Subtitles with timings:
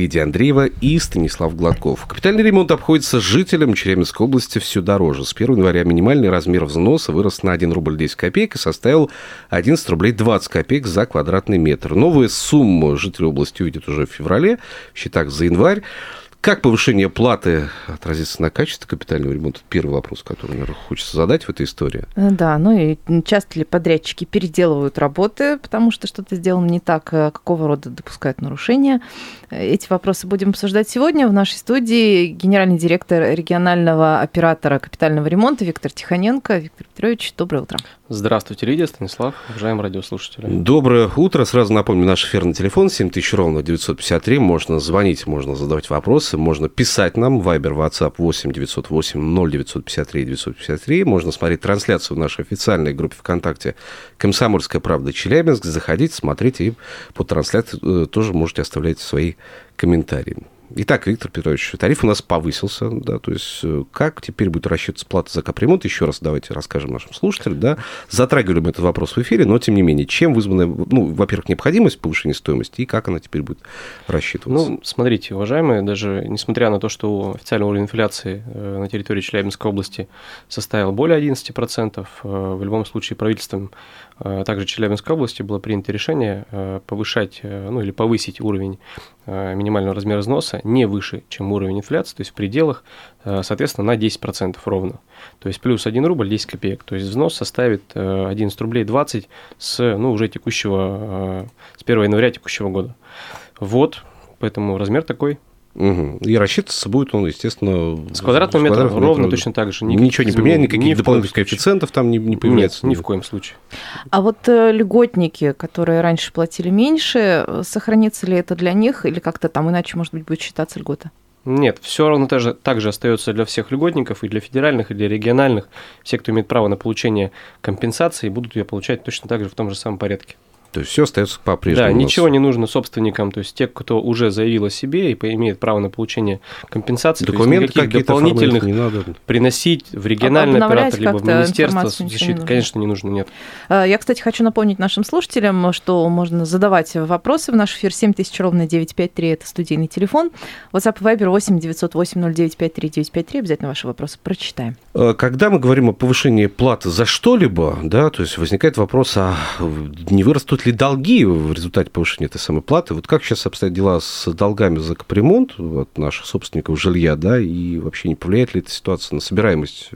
[0.00, 2.06] Лидия Андреева и Станислав Гладков.
[2.06, 5.26] Капитальный ремонт обходится жителям Челябинской области все дороже.
[5.26, 9.10] С 1 января минимальный размер взноса вырос на 1 рубль 10 копеек и составил
[9.50, 11.94] 11 рублей 20 копеек за квадратный метр.
[11.94, 14.58] Новые суммы жители области увидят уже в феврале,
[14.94, 15.82] в счетах за январь.
[16.40, 19.60] Как повышение платы отразится на качестве капитального ремонта?
[19.68, 22.04] Первый вопрос, который, наверное, хочется задать в этой истории.
[22.16, 27.12] Э, Да, ну и часто ли подрядчики переделывают работы, потому что что-то сделано не так,
[27.12, 29.02] э, какого рода допускают нарушения.
[29.50, 31.28] Эти вопросы будем обсуждать сегодня.
[31.28, 36.56] В нашей студии генеральный директор регионального оператора капитального ремонта Виктор Тихоненко.
[36.56, 37.78] Виктор Петрович, доброе утро.
[38.12, 40.44] Здравствуйте, Лидия, Станислав, уважаемые радиослушатели.
[40.48, 41.44] Доброе утро.
[41.44, 44.40] Сразу напомню, наш эфирный телефон 7000 ровно 953.
[44.40, 47.38] Можно звонить, можно задавать вопросы, можно писать нам.
[47.38, 51.04] Вайбер, WhatsApp 8 908 0953 953.
[51.04, 53.76] Можно смотреть трансляцию в нашей официальной группе ВКонтакте
[54.16, 55.64] «Комсомольская правда Челябинск».
[55.64, 56.72] Заходите, смотрите и
[57.14, 59.34] по трансляции э, тоже можете оставлять свои
[59.76, 60.36] комментарии.
[60.76, 65.04] Итак, Виктор Петрович, тариф у нас повысился, да, то есть э, как теперь будет рассчитываться
[65.04, 67.78] плата за капремонт, еще раз давайте расскажем нашим слушателям, да,
[68.08, 71.98] затрагивали мы этот вопрос в эфире, но тем не менее, чем вызвана, ну, во-первых, необходимость
[72.00, 73.58] повышения стоимости и как она теперь будет
[74.06, 74.70] рассчитываться?
[74.70, 79.70] Ну, смотрите, уважаемые, даже несмотря на то, что официальный уровень инфляции э, на территории Челябинской
[79.70, 80.08] области
[80.48, 83.70] составил более 11%, э, в любом случае правительством
[84.44, 86.44] также Челябинской области было принято решение
[86.86, 88.78] повышать, ну или повысить уровень
[89.54, 92.84] минимального размера взноса не выше, чем уровень инфляции, то есть в пределах,
[93.24, 95.00] э, соответственно, на 10% ровно.
[95.38, 96.84] То есть плюс 1 рубль 10 копеек.
[96.84, 102.02] То есть взнос составит э, 11 рублей 20 с, ну, уже текущего, э, с 1
[102.04, 102.94] января текущего года.
[103.58, 104.02] Вот,
[104.38, 105.38] поэтому размер такой.
[105.74, 106.16] Мгм.
[106.18, 107.98] И рассчитываться будет он, естественно...
[108.12, 109.84] С квадратного метра ровно точно так же.
[109.84, 112.86] Никаких Ничего не ни никаких в дополнительных коэффициентов там не, не появляется.
[112.86, 113.56] Нет, ни в коем случае.
[114.10, 119.48] А вот э, льготники, которые раньше платили меньше, сохранится ли это для них или как-то
[119.48, 121.12] там иначе, может быть, будет считаться льгота?
[121.44, 125.68] Нет, все равно также, также остается для всех льготников, и для федеральных, и для региональных.
[126.02, 127.32] Все, кто имеет право на получение
[127.62, 130.36] компенсации, будут ее получать точно так же в том же самом порядке.
[130.72, 131.88] То есть все остается по-прежнему.
[131.88, 135.58] Да, ничего не нужно собственникам, то есть те, кто уже заявил о себе и имеет
[135.58, 139.04] право на получение компенсации, то есть Документы никаких какие-то дополнительных не надо.
[139.26, 142.46] приносить в региональный Обновлять оператор, либо в Министерство не защиты, нужно.
[142.46, 143.28] конечно, не нужно, нет.
[143.68, 148.40] Э, Я, кстати, хочу напомнить нашим слушателям, что можно задавать вопросы в наш эфир 7000
[148.40, 150.30] ровно 953, это студийный телефон.
[150.72, 153.40] WhatsApp и Viber 8 908 0953 953.
[153.40, 154.76] Обязательно ваши вопросы прочитаем.
[154.94, 159.34] Э, Когда мы говорим о повышении платы за что-либо, да, то есть возникает вопрос, а
[160.10, 162.94] не вырастут ли долги в результате повышения этой самой платы?
[162.94, 167.78] Вот как сейчас обстоят дела с долгами за капремонт вот, наших собственников жилья, да, и
[167.78, 169.90] вообще не повлияет ли эта ситуация на собираемость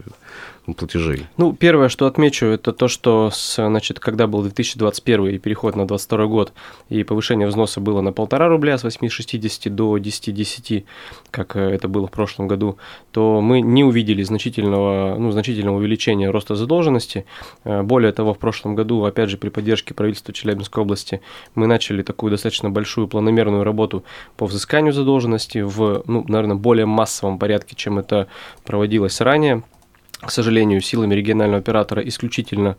[0.73, 1.27] платежей?
[1.37, 5.87] Ну, первое, что отмечу, это то, что, с, значит, когда был 2021 и переход на
[5.87, 6.53] 2022 год,
[6.89, 10.85] и повышение взноса было на полтора рубля с 8,60 до 10,10,
[11.31, 12.79] как э, это было в прошлом году,
[13.13, 17.27] то мы не увидели значительного, ну, значительного увеличения роста задолженности.
[17.65, 21.21] Э, Более того, в прошлом году, опять же, при поддержке правительства Челябинской области,
[21.55, 24.05] мы начали такую достаточно большую планомерную работу
[24.37, 28.29] по взысканию задолженности в, ну, наверное, более массовом порядке, чем это
[28.65, 29.63] проводилось ранее
[30.27, 32.77] к сожалению, силами регионального оператора исключительно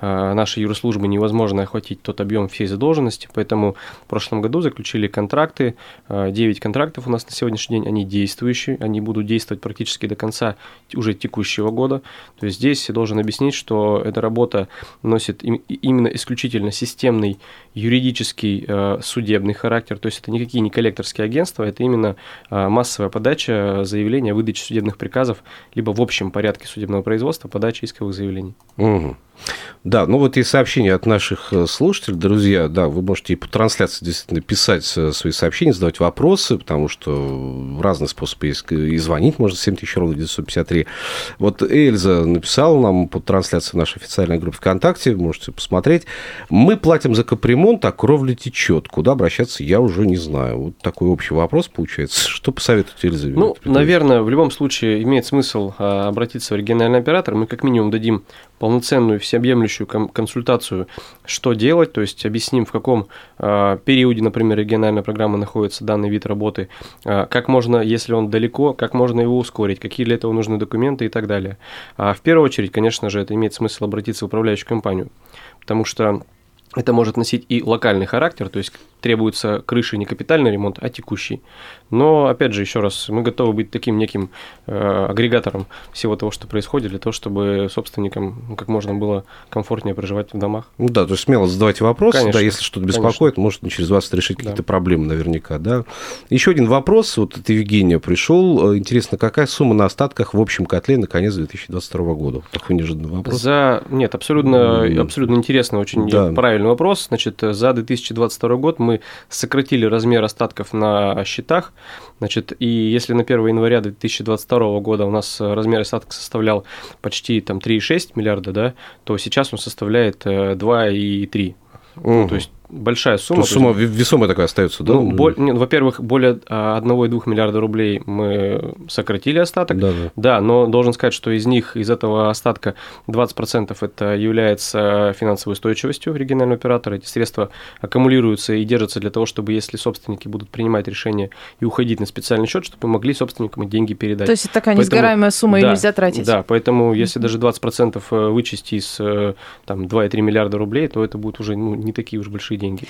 [0.00, 5.76] э, нашей юрослужбы невозможно охватить тот объем всей задолженности, поэтому в прошлом году заключили контракты,
[6.08, 10.16] э, 9 контрактов у нас на сегодняшний день, они действующие, они будут действовать практически до
[10.16, 10.56] конца
[10.94, 12.02] уже текущего года.
[12.38, 14.68] То есть здесь я должен объяснить, что эта работа
[15.02, 17.38] носит именно исключительно системный
[17.74, 22.16] юридический э, судебный характер, то есть это никакие не коллекторские агентства, это именно
[22.50, 25.42] э, массовая подача заявления о выдаче судебных приказов,
[25.74, 28.54] либо в общем порядке судебного производства подача исковых заявлений.
[28.76, 29.16] Мгм.
[29.84, 33.48] Да, ну вот и сообщения от наших э, слушателей, друзья, да, вы можете и по
[33.48, 39.38] трансляции действительно писать э, свои сообщения, задавать вопросы, потому что разные способы есть, и звонить
[39.38, 40.86] можно 7000 ровно 953.
[41.38, 46.04] Вот Эльза написала нам по трансляции в нашей официальной группе ВКонтакте, можете посмотреть.
[46.50, 48.88] Мы платим за капремонт, а кровля течет.
[48.88, 50.58] Куда обращаться, я уже не знаю.
[50.58, 52.20] Вот такой общий вопрос получается.
[52.28, 53.28] Что посоветуете, Эльза?
[53.28, 57.34] Ну, наверное, в любом случае имеет смысл а, обратиться в региональный оператор.
[57.34, 58.24] Мы как минимум дадим
[58.58, 60.88] полноценную всеобъемлющую кон- консультацию,
[61.24, 63.08] что делать, то есть объясним, в каком
[63.38, 66.68] а, периоде, например, региональная программа находится данный вид работы,
[67.04, 71.04] а, как можно, если он далеко, как можно его ускорить, какие для этого нужны документы
[71.04, 71.58] и так далее.
[71.96, 75.08] А в первую очередь, конечно же, это имеет смысл обратиться в управляющую компанию,
[75.60, 76.22] потому что
[76.76, 81.40] это может носить и локальный характер, то есть требуется крыши не капитальный ремонт, а текущий.
[81.90, 84.30] Но, опять же, еще раз, мы готовы быть таким неким
[84.66, 89.94] э, агрегатором всего того, что происходит, для того, чтобы собственникам ну, как можно было комфортнее
[89.94, 90.70] проживать в домах.
[90.76, 94.12] Ну да, то есть смело задавайте вопросы, Конечно, да, если что-то беспокоит, может через вас
[94.12, 94.42] решить Да.
[94.42, 95.84] какие-то проблемы наверняка, да.
[96.28, 98.72] Еще один вопрос, вот от Евгения пришел.
[98.72, 102.42] Э, Интересно, какая сумма на остатках в общем котле на конец 2022 года?
[102.52, 103.40] Такой неожиданный вопрос.
[103.40, 103.82] За...
[103.90, 106.32] Нет, абсолютно, абсолютно интересный, очень Да.
[106.32, 107.06] правильный вопрос.
[107.08, 108.87] Значит, за 2022 год мы
[109.28, 111.72] сократили размер остатков на счетах.
[112.18, 116.64] Значит, и если на 1 января 2022 года у нас э, размер остатка составлял
[117.00, 118.74] почти там 3,6 миллиарда, да,
[119.04, 121.54] то сейчас он составляет э, 2,3.
[121.96, 122.28] Мгм.
[122.28, 123.40] То есть большая То сумма.
[123.40, 124.92] есть сумма ве- весомая такая остается, да?
[124.94, 129.78] Ну, боль- нет, во-первых, более а, 1,2 миллиарда рублей мы сократили остаток.
[129.78, 130.10] Да, да.
[130.16, 132.74] Да, но должен сказать, что из них, из этого остатка
[133.08, 136.96] 20% это является финансовой устойчивостью регионального оператора.
[136.96, 137.50] Эти средства
[137.80, 141.30] аккумулируются и держатся для того, чтобы если собственники будут принимать решение
[141.60, 144.26] и уходить на специальный счет, чтобы могли собственникам эти деньги передать.
[144.26, 146.26] То есть это такая Поэтому- несгораемая сумма, ее Да, нельзя тратить.
[146.26, 149.34] Да, поэтому если даже 20% вычесть из э,
[149.64, 152.86] там, 2,3 миллиарда рублей, то это будут уже ну, не такие уж большие деньги.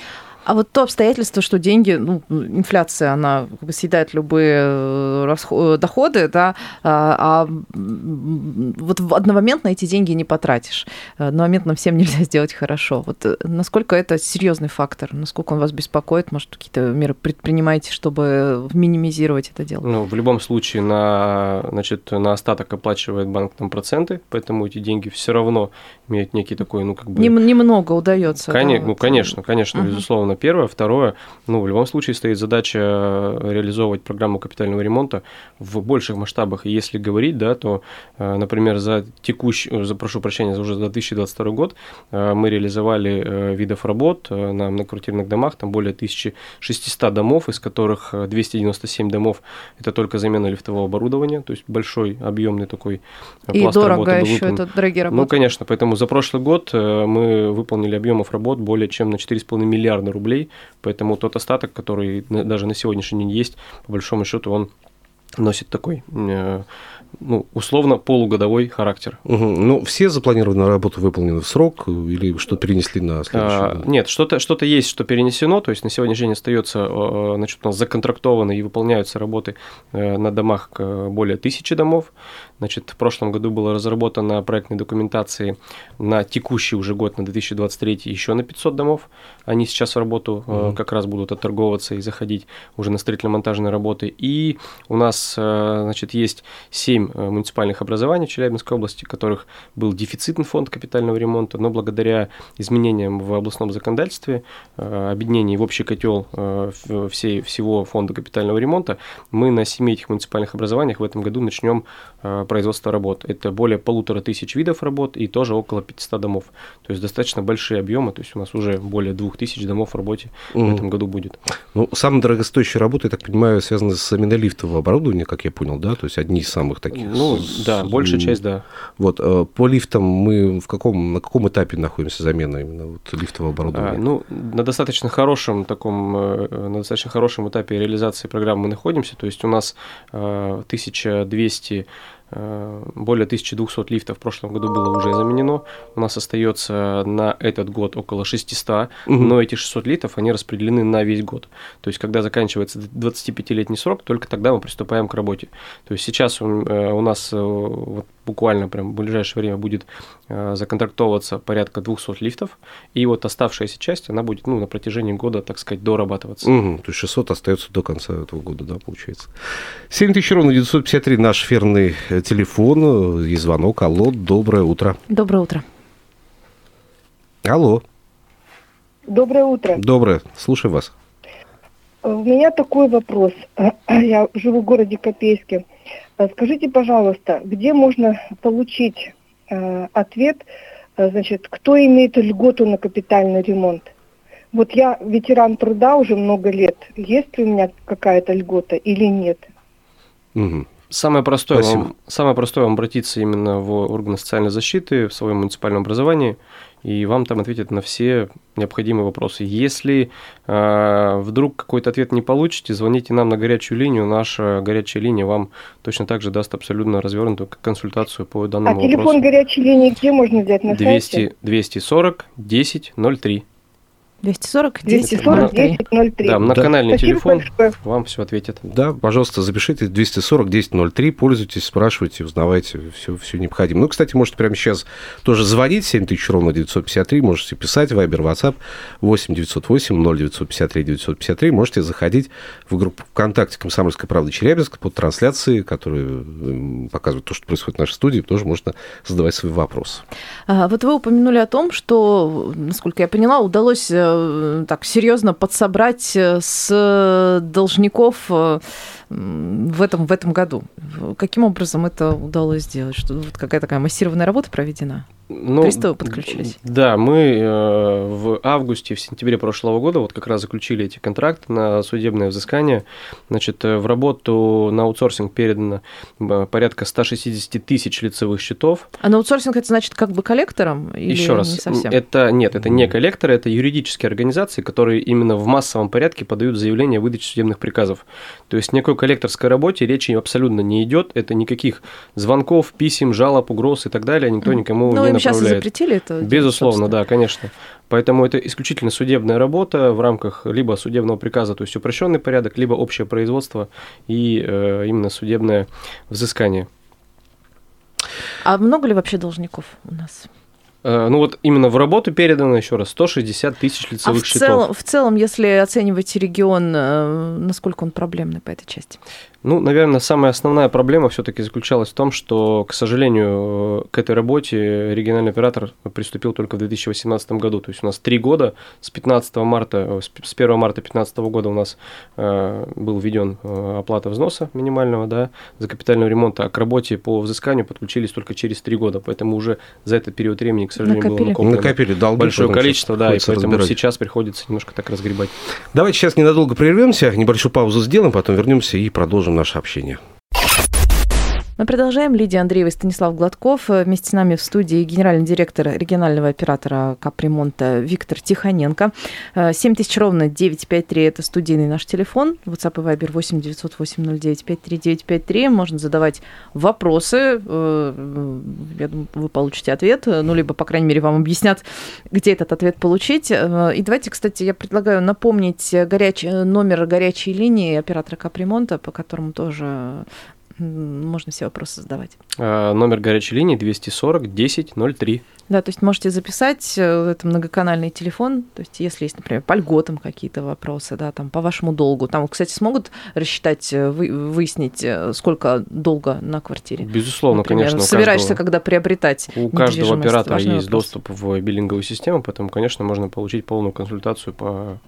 [0.48, 5.74] А вот то обстоятельство, что деньги, ну, инфляция, она как бы съедает любые э, расхо-
[5.74, 10.86] э, доходы, да, а, а, вот одномоментно эти деньги не потратишь.
[11.18, 13.02] Одномоментно всем нельзя сделать хорошо.
[13.04, 18.70] Вот э, насколько это серьезный фактор, насколько он вас беспокоит, может, какие-то меры предпринимаете, чтобы
[18.72, 19.82] минимизировать это дело?
[19.86, 25.10] Ну, в любом случае на, значит, на остаток оплачивает банк там проценты, поэтому эти деньги
[25.10, 25.72] все равно
[26.08, 27.20] имеют некий такой, ну, как бы...
[27.20, 28.50] Нем- немного удается.
[28.50, 28.98] да, Коне- ну, вот.
[28.98, 29.90] конечно, конечно, Мгм.
[29.90, 30.37] безусловно.
[30.38, 30.66] Первое.
[30.66, 31.14] Второе,
[31.46, 35.22] ну, в любом случае стоит задача э, реализовывать программу капитального ремонта
[35.58, 36.66] в больших масштабах.
[36.66, 37.82] И если говорить, да, то,
[38.18, 41.74] э, например, за текущий, э, за, прошу прощения, за уже за 2022 год
[42.10, 49.10] мы реализовали видов работ на многоквартирных домах, там более 1600 домов, из которых э, 297
[49.10, 49.42] домов
[49.80, 53.00] это только замена лифтового оборудования, то есть большой, объемный такой
[53.52, 55.28] И пласт дорого работы еще, это дорогие Ну, работы.
[55.30, 60.48] конечно, поэтому за прошлый год мы выполнили объемов работ более чем на 4,5 миллиарда рублей,
[60.82, 63.56] поэтому тот остаток, который даже на сегодняшний день есть,
[63.86, 64.70] по большому счету, он
[65.36, 66.62] носит такой, э,
[67.20, 69.18] ну, условно, полугодовой характер.
[69.24, 69.66] Мгм.
[69.68, 73.86] Ну, все запланированные работы выполнены в срок э, или что перенесли на следующий А, год?
[73.86, 77.68] Нет, что-то что есть, что перенесено, то есть на сегодняшний день остается, э, значит, у
[77.68, 79.54] нас законтрактованы и выполняются работы
[79.92, 82.12] э, на домах э, более тысячи домов.
[82.58, 85.56] Значит, в прошлом году было разработано проектной документации
[85.98, 89.08] на текущий уже год, на 2023, еще на 500 домов.
[89.44, 90.74] Они сейчас в работу э, Мгм.
[90.74, 92.46] как раз будут отторговываться и заходить
[92.76, 94.12] уже на строительно-монтажные работы.
[94.18, 94.58] И
[94.88, 100.44] у нас, э, значит, есть 7 муниципальных образований в Челябинской области, в которых был дефицитный
[100.44, 102.28] фонд капитального ремонта, но благодаря
[102.58, 104.42] изменениям в областном законодательстве,
[104.76, 108.98] э, объединении в общий котел э, в- всей, всего фонда капитального ремонта,
[109.30, 111.84] мы на 7 этих муниципальных образованиях в этом году начнем
[112.22, 113.24] э, производство работ.
[113.28, 116.44] Это более полутора тысяч видов работ и тоже около 500 домов.
[116.86, 120.30] То есть достаточно большие объемы, то есть у нас уже более 2000 домов в работе
[120.54, 120.74] в Мгм.
[120.74, 121.38] этом году будет.
[121.74, 125.78] Ну, самая дорогостоящая работа, я так понимаю, связана с заменой лифтового оборудования, как я понял,
[125.78, 125.94] да?
[125.94, 127.06] То есть одни из самых таких.
[127.06, 128.62] Ну, С- да, большая часть, да.
[128.98, 133.52] Вот, э, по лифтам мы в каком, на каком этапе находимся замена именно вот лифтового
[133.52, 133.96] оборудования?
[133.96, 139.16] А, ну, на достаточно хорошем таком, э, на достаточно хорошем этапе реализации программы мы находимся.
[139.16, 139.74] То есть у нас
[140.12, 141.84] э, 1200 э,
[142.30, 145.62] более 1200 лифтов в прошлом году было уже заменено.
[145.96, 149.28] У нас остается на этот год около 600, Мгм.
[149.28, 151.48] но эти 600 лифтов, они распределены на весь год.
[151.80, 155.48] То есть, когда заканчивается 25-летний срок, только тогда мы приступаем к работе.
[155.86, 159.86] То есть, сейчас у, э, у нас э, вот буквально прям в ближайшее время будет
[160.28, 162.58] э, законтрактовываться порядка 200 лифтов,
[162.92, 166.50] и вот оставшаяся часть, она будет ну, на протяжении года, так сказать, дорабатываться.
[166.50, 169.30] Мгм, то есть 600 остается до конца этого года, да, получается.
[169.88, 173.80] 7000 ровно 953 наш эфирный э, телефон, э, и звонок.
[173.82, 174.96] Алло, доброе утро.
[175.08, 175.64] Доброе утро.
[177.44, 177.82] Алло,
[179.06, 179.76] Доброе утро.
[179.78, 180.92] доброе, слушаю вас.
[182.08, 183.32] У меня такой вопрос.
[183.88, 185.66] Я живу в городе Копейске.
[186.16, 189.12] Э, Скажите, пожалуйста, где можно получить
[189.50, 190.38] э, ответ,
[190.96, 193.82] э, значит, кто имеет льготу на капитальный ремонт?
[194.52, 196.76] Вот я ветеран труда уже много лет.
[196.96, 199.38] Есть ли у меня какая-то льгота или нет?
[200.88, 201.80] Самое простое, Спасибо.
[201.80, 206.38] вам, самое простое вам обратиться именно в органы социальной защиты, в своем муниципальном образовании,
[206.82, 209.44] и вам там ответят на все необходимые вопросы.
[209.44, 210.10] Если
[210.46, 214.06] э, вдруг какой-то ответ не получите, звоните нам на горячую линию.
[214.06, 215.50] Наша горячая линия вам
[215.82, 219.20] точно так же даст абсолютно развернутую консультацию по А данному телефон вопросу.
[219.20, 221.34] горячей линии где можно взять на 200, сайте?
[221.42, 223.44] 240 10 03.
[224.22, 226.26] 240 240 10 1003.
[226.28, 226.62] Да, на Да.
[226.62, 227.72] канальный Спасибо телефон большое.
[227.84, 228.58] вам все ответят.
[228.62, 233.80] Да, пожалуйста, запишите 240 1003, пользуйтесь, спрашивайте, узнавайте, все, все необходимо.
[233.82, 234.86] Ну, кстати, можете прямо сейчас
[235.22, 238.56] тоже звонить, 7000 ровно 953, можете писать, Вайбер, WhatsApp
[239.00, 242.28] 8 908 0953 953, можете заходить
[242.68, 247.92] в группу ВКонтакте «Комсомольская правда Челябинск» под трансляцией, которые показывают то, что происходит в нашей
[247.92, 248.74] студии, тоже можно
[249.06, 250.02] задавать свои вопросы.
[250.48, 254.07] А, Вот вы упомянули о том, что, насколько я поняла, удалось э,
[254.68, 258.60] так серьезно подсобрать э, с должников э,
[259.10, 260.62] м, в этом, в этом году.
[261.16, 262.96] Каким образом это удалось сделать?
[262.96, 265.06] Что вот какая такая массированная работа проведена?
[265.28, 266.58] Ну, Приставы подключились?
[266.62, 271.52] Да, мы э, в августе, в сентябре прошлого года вот как раз заключили эти контракты
[271.52, 272.84] на судебное взыскание.
[273.28, 275.82] Значит, э, в работу на аутсорсинг передано
[276.18, 278.88] э, порядка 160 тысяч лицевых счетов.
[279.02, 280.92] А на аутсорсинг это значит как бы коллектором?
[280.92, 281.92] Или Еще раз, не совсем?
[281.92, 286.98] это нет, это не коллекторы, это юридические организации, которые именно в массовом порядке подают заявление
[286.98, 288.06] о выдаче судебных приказов.
[288.48, 291.10] То есть никакой коллекторской работе речи абсолютно не идет.
[291.12, 291.82] Это никаких
[292.14, 296.20] звонков, писем, жалоб, угроз и так далее никто никому Ну, не сейчас и запретили это?
[296.20, 297.02] Безусловно, собственно.
[297.02, 297.50] да, конечно.
[297.88, 302.74] Поэтому это исключительно судебная работа в рамках либо судебного приказа, то есть упрощенный порядок, либо
[302.74, 303.68] общее производство
[304.06, 305.66] и э, именно судебное
[306.10, 306.68] взыскание.
[308.44, 310.28] А много ли вообще должников у нас?
[310.84, 314.40] Э, ну вот именно в работу передано еще раз 160 тысяч А лицевых в счетов.
[314.40, 318.98] целом, в целом, если оценивать регион, э, насколько он проблемный по этой части?
[319.44, 324.92] Ну, наверное, самая основная проблема все-таки заключалась в том, что, к сожалению, к этой работе
[324.96, 327.60] региональный оператор приступил только в 2018 году.
[327.60, 330.80] То есть у нас три года с 15 марта, э, с п- с 1 марта
[330.80, 331.78] 2015 года у нас
[332.16, 335.30] э, был введен э, оплата взноса минимального да,
[335.60, 338.98] за капитальный ремонт, а к работе по взысканию подключились только через три года.
[338.98, 341.18] Поэтому уже за этот период времени, к сожалению, Накопили.
[341.18, 342.18] было накоплено Накопили долги.
[342.20, 343.66] большое количество, да, и поэтому разбирать.
[343.68, 345.28] сейчас приходится немножко так разгребать.
[345.74, 349.98] Давайте сейчас ненадолго прервемся, небольшую паузу сделаем, потом вернемся и продолжим наше общение.
[351.58, 352.14] Мы продолжаем.
[352.14, 353.68] Лидия Андреева и Станислав Гладков.
[353.68, 358.92] Э, Вместе с нами в студии генеральный директор регионального оператора капремонта Виктор Тихоненко.
[359.34, 362.36] Э, 7000 ровно 953– это студийный наш телефон.
[362.46, 365.48] WhatsApp и Viber 8 908 0953 953.
[365.48, 366.22] Можно задавать
[366.54, 367.42] вопросы.
[367.44, 368.38] Э,
[368.78, 370.06] Я думаю, вы получите ответ.
[370.06, 371.64] э, Ну, либо, по крайней мере, вам объяснят,
[372.12, 373.32] где этот ответ получить.
[373.32, 379.32] Э, И давайте, кстати, я предлагаю напомнить горячий, номер горячей линии оператора капремонта, по которому
[379.32, 380.04] тоже
[380.58, 382.10] можно все вопросы задавать.
[382.38, 385.22] Э, Номер горячей линии 240 1003.
[385.48, 389.54] Да, то есть можете записать, э, это многоканальный телефон, то есть если есть, например, по
[389.54, 394.84] льготам какие-то вопросы, да, там по вашему долгу, там, кстати, смогут рассчитать, э, вы- выяснить,
[395.16, 396.84] сколько долга на квартире?
[396.84, 397.80] Безусловно, Например, конечно.
[397.86, 400.66] собираешься, каждого- когда приобретать У каждого оператора есть вопрос.
[400.66, 404.78] доступ в биллинговую систему, поэтому, конечно, можно получить полную консультацию по...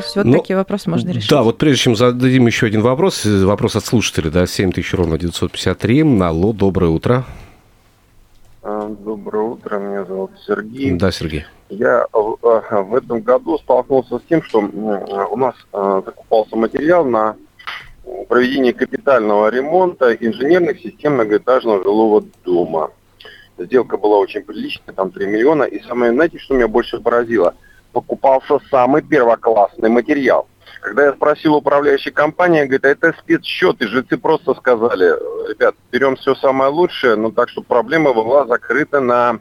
[0.00, 1.28] То есть вот Ну, такие вопросы можно решить.
[1.28, 6.22] Да, вот прежде чем зададим еще один вопрос, вопрос от слушателя, да, 7000 ровно 953.
[6.22, 7.24] Алло, доброе утро.
[8.62, 10.92] А, Доброе утро, меня зовут Сергей.
[10.92, 11.44] Да, Сергей.
[11.68, 17.36] Я э, э, в этом году столкнулся с тем, что у нас закупался материал на
[18.28, 22.90] проведение капитального ремонта инженерных систем многоэтажного жилого дома.
[23.58, 25.64] Сделка была очень приличная, там 3 миллиона.
[25.64, 27.54] И самое, знаете, что меня больше поразило?
[27.92, 30.46] Покупался самый первоклассный материал.
[30.80, 35.10] Когда я спросил управляющей компании, говорит, а это спецсчет, и жильцы просто сказали,
[35.50, 39.40] ребят, берем все самое лучшее, но так, чтобы проблема была закрыта на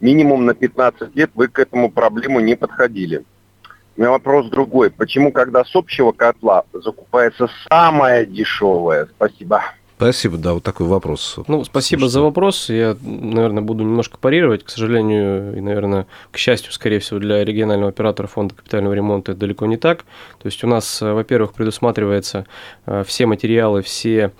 [0.00, 3.24] минимум на 15 лет, вы к этому проблему не подходили.
[3.96, 4.90] У меня вопрос другой.
[4.90, 9.06] Почему, когда с общего котла закупается самое дешевое?
[9.06, 9.62] Спасибо.
[9.96, 11.36] Спасибо, да, вот такой вопрос.
[11.46, 12.12] Ну, спасибо Слушайте.
[12.12, 12.68] за вопрос.
[12.68, 14.64] Я, наверное, буду немножко парировать.
[14.64, 19.40] К сожалению, и, наверное, к счастью, скорее всего, для регионального оператора фонда капитального ремонта это
[19.42, 20.04] далеко не так.
[20.38, 22.46] То есть у нас, э, во-первых, предусматривается
[22.86, 24.32] э, все материалы, все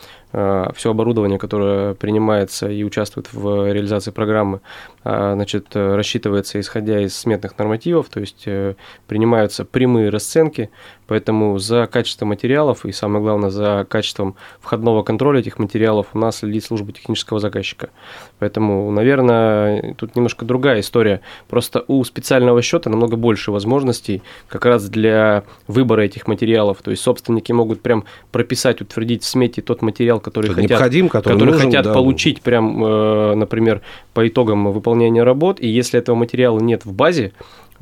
[0.74, 4.62] все оборудование, которое принимается и участвует в реализации программы,
[5.04, 8.74] значит, э, рассчитывается исходя из сметных нормативов, то есть э,
[9.06, 10.70] принимаются прямые расценки,
[11.06, 16.38] поэтому за качество материалов и, самое главное, за качеством входного контроля этих материалов у нас
[16.38, 17.90] следит служба технического заказчика.
[18.38, 21.20] Поэтому, наверное, тут немножко другая история.
[21.48, 26.82] Просто у специального счета намного больше возможностей как раз для выбора этих материалов.
[26.82, 31.08] То есть собственники могут прям прописать, утвердить в смете тот материал, который Который хотят, необходим,
[31.08, 31.92] который которые нужен, хотят да.
[31.92, 33.82] получить прям, э, например,
[34.12, 35.60] по итогам выполнения работ.
[35.60, 37.32] И если этого материала нет в базе,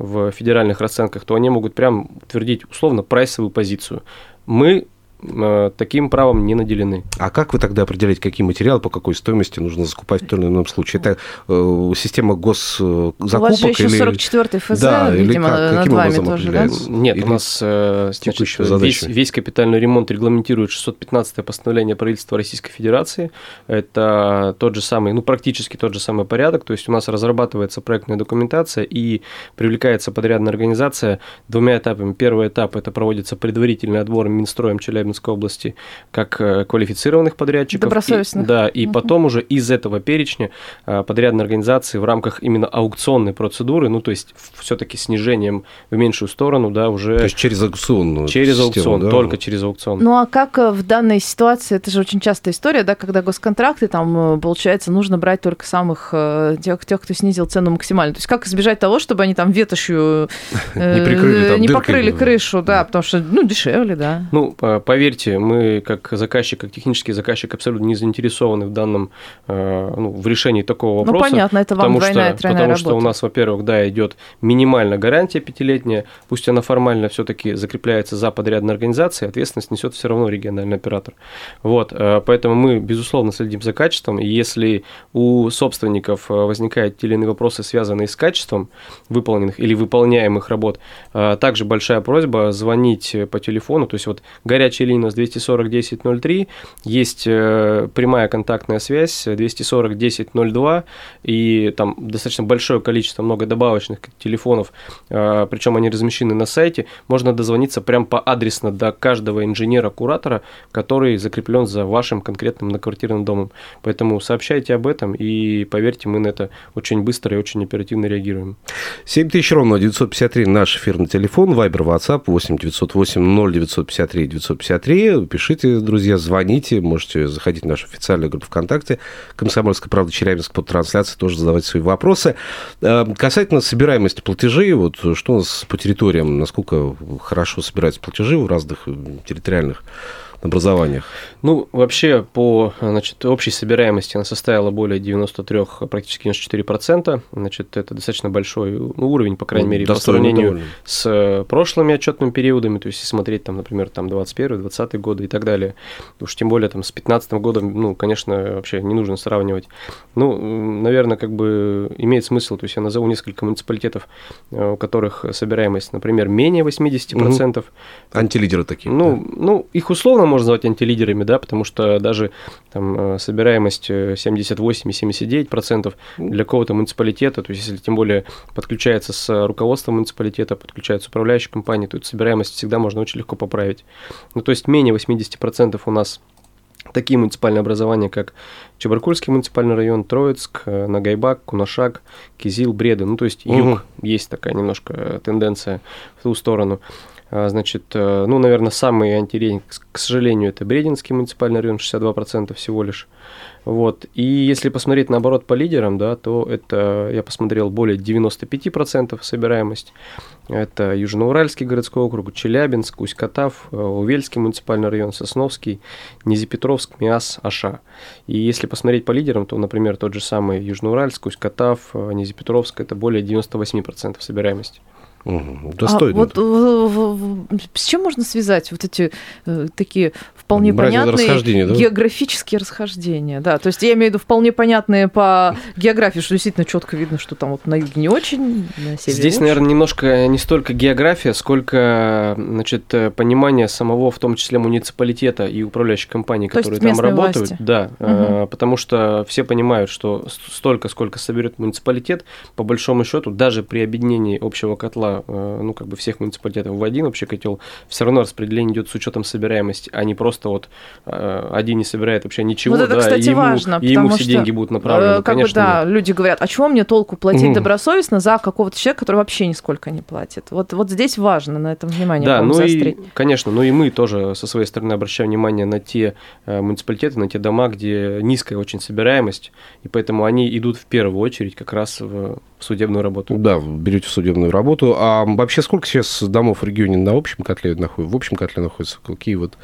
[0.03, 4.03] в федеральных расценках, то они могут прям утвердить условно прайсовую позицию.
[4.45, 4.87] Мы
[5.77, 7.03] таким правом не наделены.
[7.17, 10.47] А как вы тогда определяете, какие материалы, по какой стоимости нужно закупать в том или
[10.47, 10.99] ином случае?
[10.99, 13.33] Это э, система госзакупок?
[13.33, 14.01] У вас же еще или...
[14.01, 15.59] 44-й ФЗ, Да, или видимо, как?
[15.59, 16.59] над Каким вами образом тоже, да?
[16.63, 16.91] определяется?
[16.91, 22.71] Нет, Или у нас э, значит, весь, весь капитальный ремонт регламентирует 615 постановление правительства Российской
[22.71, 23.31] Федерации.
[23.67, 26.63] Это тот же самый, ну, практически тот же самый порядок.
[26.63, 29.21] То есть у нас разрабатывается проектная документация и
[29.55, 32.13] привлекается подрядная организация двумя этапами.
[32.13, 34.79] Первый этап– это проводится предварительный отбор Минстроем
[35.13, 35.75] Челябинской области
[36.11, 37.89] как э, квалифицированных подрядчиков.
[37.89, 38.45] Добросовестных.
[38.45, 38.93] И, да, и Мгм.
[38.93, 40.49] потом уже из этого перечня
[40.85, 46.29] э, подрядной организации в рамках именно аукционной процедуры, ну, то есть все-таки снижением в меньшую
[46.29, 49.09] сторону, да, уже То есть через аукционную через систему, аукцион, да?
[49.09, 49.99] только через аукцион.
[49.99, 53.87] Ну а как э, в данной ситуации, это же очень частая история, да, когда госконтракты,
[53.87, 56.13] там, получается, нужно брать только самых
[56.61, 58.13] тех, тех, кто снизил цену максимально.
[58.13, 60.29] То есть как избежать того, чтобы они там ветошью
[60.75, 64.23] Не прикрыли там не покрыли крышу, да, потому что, ну, дешевле, да.
[64.31, 69.09] Ну, э, поверьте, мы как заказчик, как технический заказчик абсолютно не заинтересованы в данном,
[69.47, 71.29] э, ну, в решении такого Ну, вопроса.
[71.31, 73.05] понятно, это вам потому двойная, что, потому что у работа.
[73.05, 79.27] нас, во-первых, да, идет минимальная гарантия пятилетняя, пусть она формально все-таки закрепляется за подрядной организацией,
[79.29, 81.15] ответственность несет все равно региональный оператор.
[81.63, 87.07] Вот, э, поэтому мы, безусловно, следим за качеством, и если у собственников э, возникают те
[87.07, 88.69] или иные вопросы, связанные с качеством
[89.09, 90.79] выполненных или выполняемых работ,
[91.11, 96.47] также большая просьба звонить по телефону, то есть вот горячая нас 240 1003,
[96.83, 100.83] есть э, прямая контактная связь 240 1002,
[101.23, 104.73] и там достаточно большое количество, много добавочных телефонов,
[105.09, 111.17] э, причем они размещены на сайте, можно дозвониться прям по адресно до каждого инженера-куратора, который
[111.17, 113.51] закреплен за вашим конкретным многоквартирным домом.
[113.81, 118.57] Поэтому сообщайте об этом, и поверьте, мы на это очень быстро и очень оперативно реагируем.
[119.05, 124.72] 7000 ровно 953 наш эфирный телефон, Вайбер, WhatsApp 8 908 0953 953.
[125.27, 128.99] Пишите, друзья, звоните, можете заходить в нашу официальную группу ВКонтакте
[129.35, 132.35] «Комсомольская правда Челябинск» под трансляцией, тоже задавать свои вопросы.
[132.81, 138.47] Э, Касательно собираемости платежей, вот что у нас по территориям, насколько хорошо собираются платежи в
[138.47, 138.93] разных э,
[139.25, 139.83] территориальных
[140.43, 141.05] образованиях?
[141.41, 147.21] Ну, вообще, по значит, общей собираемости она составила более 93, практически 94%.
[147.31, 150.65] Значит, это достаточно большой ну, уровень, по крайней Ну, мере, по сравнению довольно.
[150.83, 155.25] с э, прошлыми отчетными периодами, то есть если смотреть, там, например, там 21 20 годы
[155.25, 155.75] и так далее.
[156.19, 159.67] Уж тем более там с 15 годом, ну, конечно, вообще не нужно сравнивать.
[160.15, 160.37] Ну,
[160.81, 164.07] наверное, как бы имеет смысл, то есть я назову несколько муниципалитетов,
[164.51, 167.63] э, у которых собираемость, например, менее 80%.
[168.11, 168.91] Антилидеры такие.
[168.91, 172.31] Ну, ну, их условно можно назвать антилидерами, да, потому что даже
[172.71, 179.47] там э, собираемость э, 78-79% для какого-то муниципалитета, то есть если тем более подключается с
[179.47, 183.85] руководством муниципалитета, подключается управляющая компания, то эту собираемость всегда можно очень легко поправить.
[184.35, 186.19] Ну, то есть менее 80% у нас
[186.91, 188.33] такие муниципальные образования, как
[188.83, 192.01] Чебаркульский муниципальный район, Троицк, э, Нагайбак, Кунашак,
[192.37, 193.05] Кизил, Бреды.
[193.05, 193.79] Ну, то есть юг, Мгм.
[194.01, 195.79] есть такая немножко э, тенденция
[196.19, 196.81] в ту сторону.
[197.31, 202.83] А, Значит, э, ну, наверное, самый антирейтинг, к сожалению, это Брединский муниципальный район, 62% всего
[202.83, 203.07] лишь.
[203.65, 204.05] Вот.
[204.13, 209.93] И если посмотреть наоборот по лидерам, да, то это, я посмотрел, более 95% собираемость.
[210.49, 215.79] Это Южноуральский городской округ, Челябинск, Усть-Катав, Увельский муниципальный район, Сосновский,
[216.25, 217.79] Низепетровск, Миас, Аша.
[218.27, 222.95] И если посмотреть по лидерам, то, например, тот же самый Южноуральск, Усть-Катав, э, Низепетровск, это
[222.95, 224.81] более 98% собираемости.
[225.25, 226.17] А Достойно.
[226.19, 229.11] вот э, в- в- с чем можно связать вот эти
[229.45, 231.73] э, такие вполне Брать это понятные расхождения, да?
[231.75, 233.39] географические расхождения?
[233.39, 237.17] Да, то есть я имею в виду вполне понятные по географии, что действительно четко видно,
[237.17, 239.39] что там вот на юге не очень, на севере Здесь, лучше.
[239.41, 245.63] наверное, немножко не столько география, сколько значит, э, понимание самого, в том числе муниципалитета и
[245.63, 247.37] управляющей компании, То есть которые там работают.
[247.49, 247.57] власти.
[247.59, 253.63] Да, э, потому что все понимают, что столько, сколько соберет муниципалитет, по большому счету, даже
[253.63, 258.05] при объединении общего котла, э, ну, как бы всех муниципалитетов в один общий котел, все
[258.05, 260.69] равно распределение идет с учетом собираемости, а не просто вот
[261.05, 264.09] э, один не собирает вообще ничего, вот это, да, кстати, и ему, важно, и ему
[264.09, 265.11] все что, деньги будут направлены.
[265.11, 265.93] Э, Как Конечно, бы, да, нет.
[265.93, 267.53] люди говорят, а чего мне толку платить Мгм.
[267.53, 270.45] добросовестно за какого-то человека, который вообще нисколько не платит?
[270.51, 272.97] Вот, вот здесь важно на этом внимание Да, ну заострить.
[272.97, 277.27] и, конечно, ну и мы тоже со своей стороны обращаем внимание на те муниципалитеты, на
[277.29, 279.51] те дома, где низкая очень собираемость,
[279.83, 283.35] и поэтому они идут в первую очередь как раз в в судебную работу.
[283.37, 284.95] Да, берете в судебную работу.
[284.97, 288.11] А вообще сколько сейчас домов в регионе на общем котле находится?
[288.11, 288.99] В общем котле находится?
[289.03, 289.57] Какие вот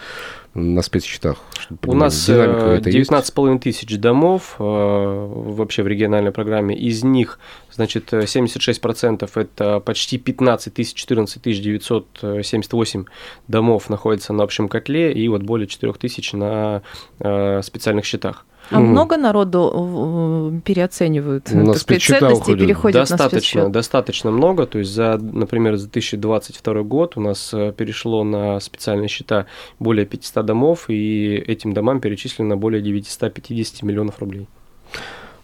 [0.54, 1.38] на спецсчетах?
[1.86, 3.12] У нас динамика э, эта есть?
[3.12, 6.78] 19,5 тысяч домов э, вообще в региональной программе.
[6.78, 7.40] Из них,
[7.72, 13.06] значит, э, 76% это почти 15 тысяч, 14 тысяч 978
[13.48, 16.82] домов находятся на общем котле, и вот более 4 тысяч на
[17.20, 18.46] э, специальных счетах.
[18.72, 23.72] А много народу э, переоценивают, На сказать, ценности и переходят на достаточно, спецсчет?
[23.72, 24.66] достаточно много.
[24.66, 29.46] То есть, за, например, за 2022 год у нас э, перешло на специальные счета
[29.80, 34.48] более 500 домов, и этим домам перечислено более 950 миллионов рублей.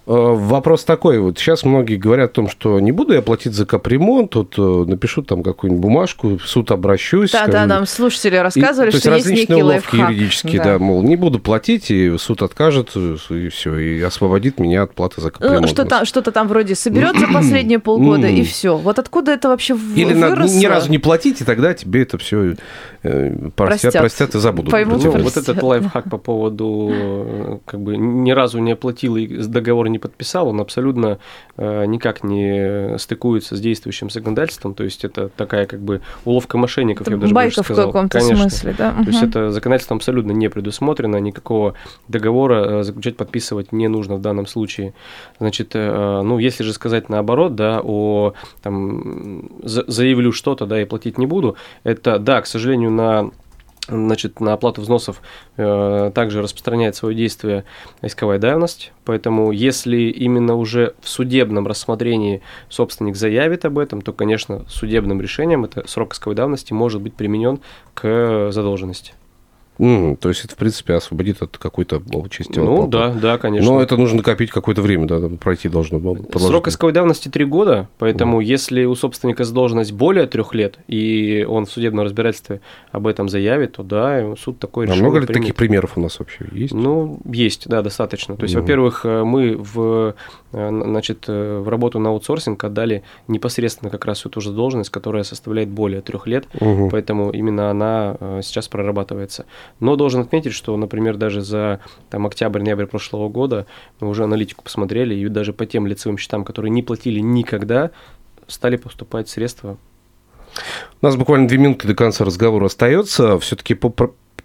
[0.08, 3.65] Э, Вопрос такой, вот сейчас многие говорят о том, что не буду я платить за
[3.65, 7.32] капремонт, вот э, напишу там какую-нибудь бумажку, в суд обращусь.
[7.32, 10.10] Да, да, нам слушатели И- рассказывали, то что есть различные некий уловки лайфхак.
[10.12, 10.63] юридические, Да.
[10.74, 10.80] да.
[10.80, 15.22] мол, не буду платить, и суд откажет, э, и все, и освободит меня от платы
[15.22, 15.62] за капремонт.
[15.62, 18.78] Ну, что там, что-то там вроде соберет за последние полгода, и все.
[18.78, 20.56] Вот откуда это вообще в- Или выросло?
[20.60, 22.56] ни разу не платить, и тогда тебе это все
[23.02, 23.94] простят, Простят.
[24.02, 24.72] простят и забудут.
[24.72, 29.26] Поймут Ну, простят, вот этот лайфхак по поводу, как бы, ни разу не оплатил и
[29.28, 31.19] договор не подписал, он абсолютно
[31.58, 37.08] э, никак не стыкуется с действующим законодательством, то есть это такая, как бы, уловка мошенников,
[37.08, 37.88] Это я бы даже больше байка в сказал.
[37.88, 38.49] каком-то Конечно.
[38.49, 38.91] смысле, да?
[38.91, 39.29] То есть Мгм.
[39.29, 41.73] это законодательством абсолютно не предусмотрено, никакого
[42.10, 44.93] договора э, заключать, подписывать не нужно в данном случае.
[45.39, 50.86] Значит, э, ну, если же сказать наоборот, да, о, там, за- заявлю что-то, да, и
[50.86, 53.29] платить не буду, это, да, к сожалению, на
[53.88, 55.21] Значит, на оплату взносов
[55.58, 57.65] э, также распространяет свое действие
[58.02, 64.65] исковая давность, поэтому если именно уже в судебном рассмотрении собственник заявит об этом, то, конечно,
[64.69, 67.60] судебным решением это срок исковой давности может быть применен
[67.93, 69.13] к задолженности.
[69.77, 72.59] М, то есть это, в принципе, освободит от какой-то части.
[72.59, 73.69] Ну да, да, конечно.
[73.71, 75.99] Но это нужно накопить какое-то время, да, пройти должно.
[75.99, 81.45] было Срок исковой давности 3 года, поэтому если у собственника задолженность более трех лет, и
[81.47, 82.61] он в судебном разбирательстве
[82.91, 85.41] об этом заявит, то да, суд такое А решение много ли примет.
[85.41, 86.73] таких примеров у нас вообще есть?
[86.73, 88.35] Ну, есть, да, достаточно.
[88.38, 88.61] То есть, Мгм.
[88.63, 90.15] во-первых, э, мы в,
[90.56, 95.70] значит, э, в работу на аутсорсинг отдали непосредственно как раз эту же должность, которая составляет
[95.70, 96.89] более трех лет, Мгм.
[96.89, 99.46] поэтому именно она э, сейчас прорабатывается.
[99.80, 103.65] Но должен отметить, что, например, даже за там, октябрь-ноябрь прошлого года
[104.00, 107.91] мы уже аналитику посмотрели, и даже по тем лицевым счетам, которые не платили никогда,
[108.48, 109.78] стали поступать средства.
[111.02, 113.38] У нас буквально две минуты до конца разговора остается.
[113.39, 113.89] Все-таки по,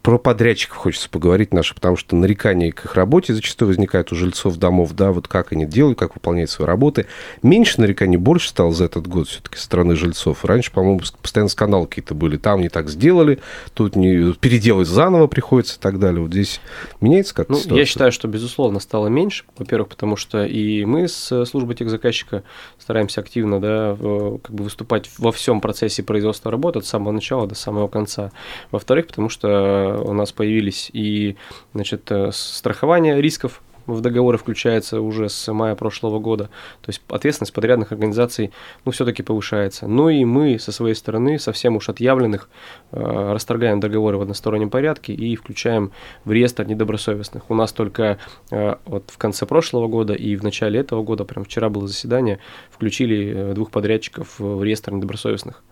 [0.03, 4.57] про, подрядчиков хочется поговорить наши, потому что нарекания к их работе зачастую возникают у жильцов
[4.57, 7.07] домов, да, вот как они делают, как выполняют свои работы.
[7.43, 10.45] Меньше нареканий, больше стало за этот год все-таки со стороны жильцов.
[10.45, 12.39] Раньше, по-моему, постоянно скандалы какие-то были.
[12.39, 13.41] Там не так сделали,
[13.75, 16.23] тут не переделать заново приходится и так далее.
[16.23, 16.61] Вот здесь
[17.01, 17.79] меняется как-то Ну, ситуация?
[17.79, 19.45] я считаю, что, безусловно, стало меньше.
[19.59, 22.43] Во-первых, потому что и мы с э, службой техзаказчика
[22.79, 23.97] стараемся активно да,
[24.43, 28.33] как бы выступать во всем процессе производства работы от самого начала до самого конца.
[28.71, 31.37] Во-вторых, потому что у нас появились и
[31.73, 36.45] значит, э, страхование рисков в договоры включается уже с мая прошлого года.
[36.83, 38.53] То есть ответственность подрядных организаций
[38.85, 39.87] ну, все-таки повышается.
[39.87, 42.49] Ну и мы со своей стороны, совсем уж отъявленных,
[42.93, 45.93] э, расторгаем договоры в одностороннем порядке и включаем
[46.25, 47.51] в реестр недобросовестных.
[47.51, 48.19] У нас только
[48.51, 52.39] э, вот в конце прошлого года и в начале этого года, прям вчера было заседание,
[52.71, 55.63] включили э, двух подрядчиков в реестр недобросовестных.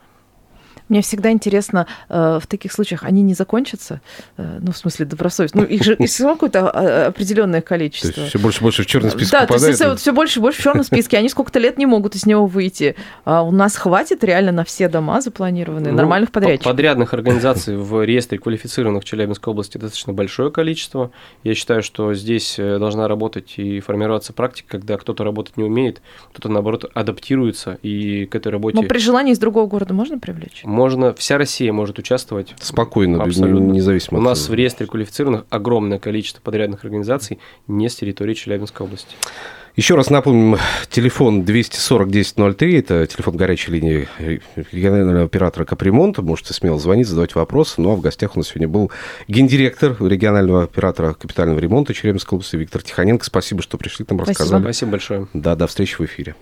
[0.89, 4.01] Мне всегда интересно, э, в таких случаях они не закончатся?
[4.37, 5.63] Э, Ну, в смысле, добросовестно.
[5.63, 8.09] Ну, их же их равно какое-то э, определенное То количество.
[8.21, 9.81] есть все больше и больше в черный список да, то попадает.
[9.81, 11.19] есть все, больше и больше в черном списке.
[11.19, 12.97] Они сколько-то лет не могут из него выйти.
[13.25, 16.65] А у нас хватит реально на все дома запланированные, Ну, нормальных по- подрядчиков.
[16.73, 21.11] Подрядных организаций в реестре квалифицированных в Челябинской области достаточно большое количество.
[21.45, 26.01] Я считаю, что здесь э, должна работать и формироваться практика, когда кто-то работать не умеет,
[26.33, 30.63] кто-то, наоборот, адаптируется и к этой работе Но при желании из другого города можно привлечь?
[30.79, 32.55] Можно, вся Россия может участвовать.
[32.61, 33.73] Спокойно, Абсолютно.
[33.73, 39.15] независимо У нас в реестре квалифицированных огромное количество подрядных организаций не с территории Челябинской области.
[39.79, 40.59] Еще раз напомним,
[40.91, 44.09] телефон 240-1003, это телефон горячей линии
[44.73, 46.21] регионального оператора капремонта.
[46.21, 47.75] Можете смело звонить, задавать вопросы.
[47.81, 48.91] Ну а в гостях у нас сегодня был
[49.29, 53.25] гендиректор регионального оператора капитального ремонта Челябинской области Виктор Тихоненко.
[53.25, 54.33] Спасибо, что пришли, там Спасибо.
[54.33, 54.63] рассказали.
[54.63, 55.29] Спасибо большое.
[55.33, 56.35] Да, до встречи в эфире.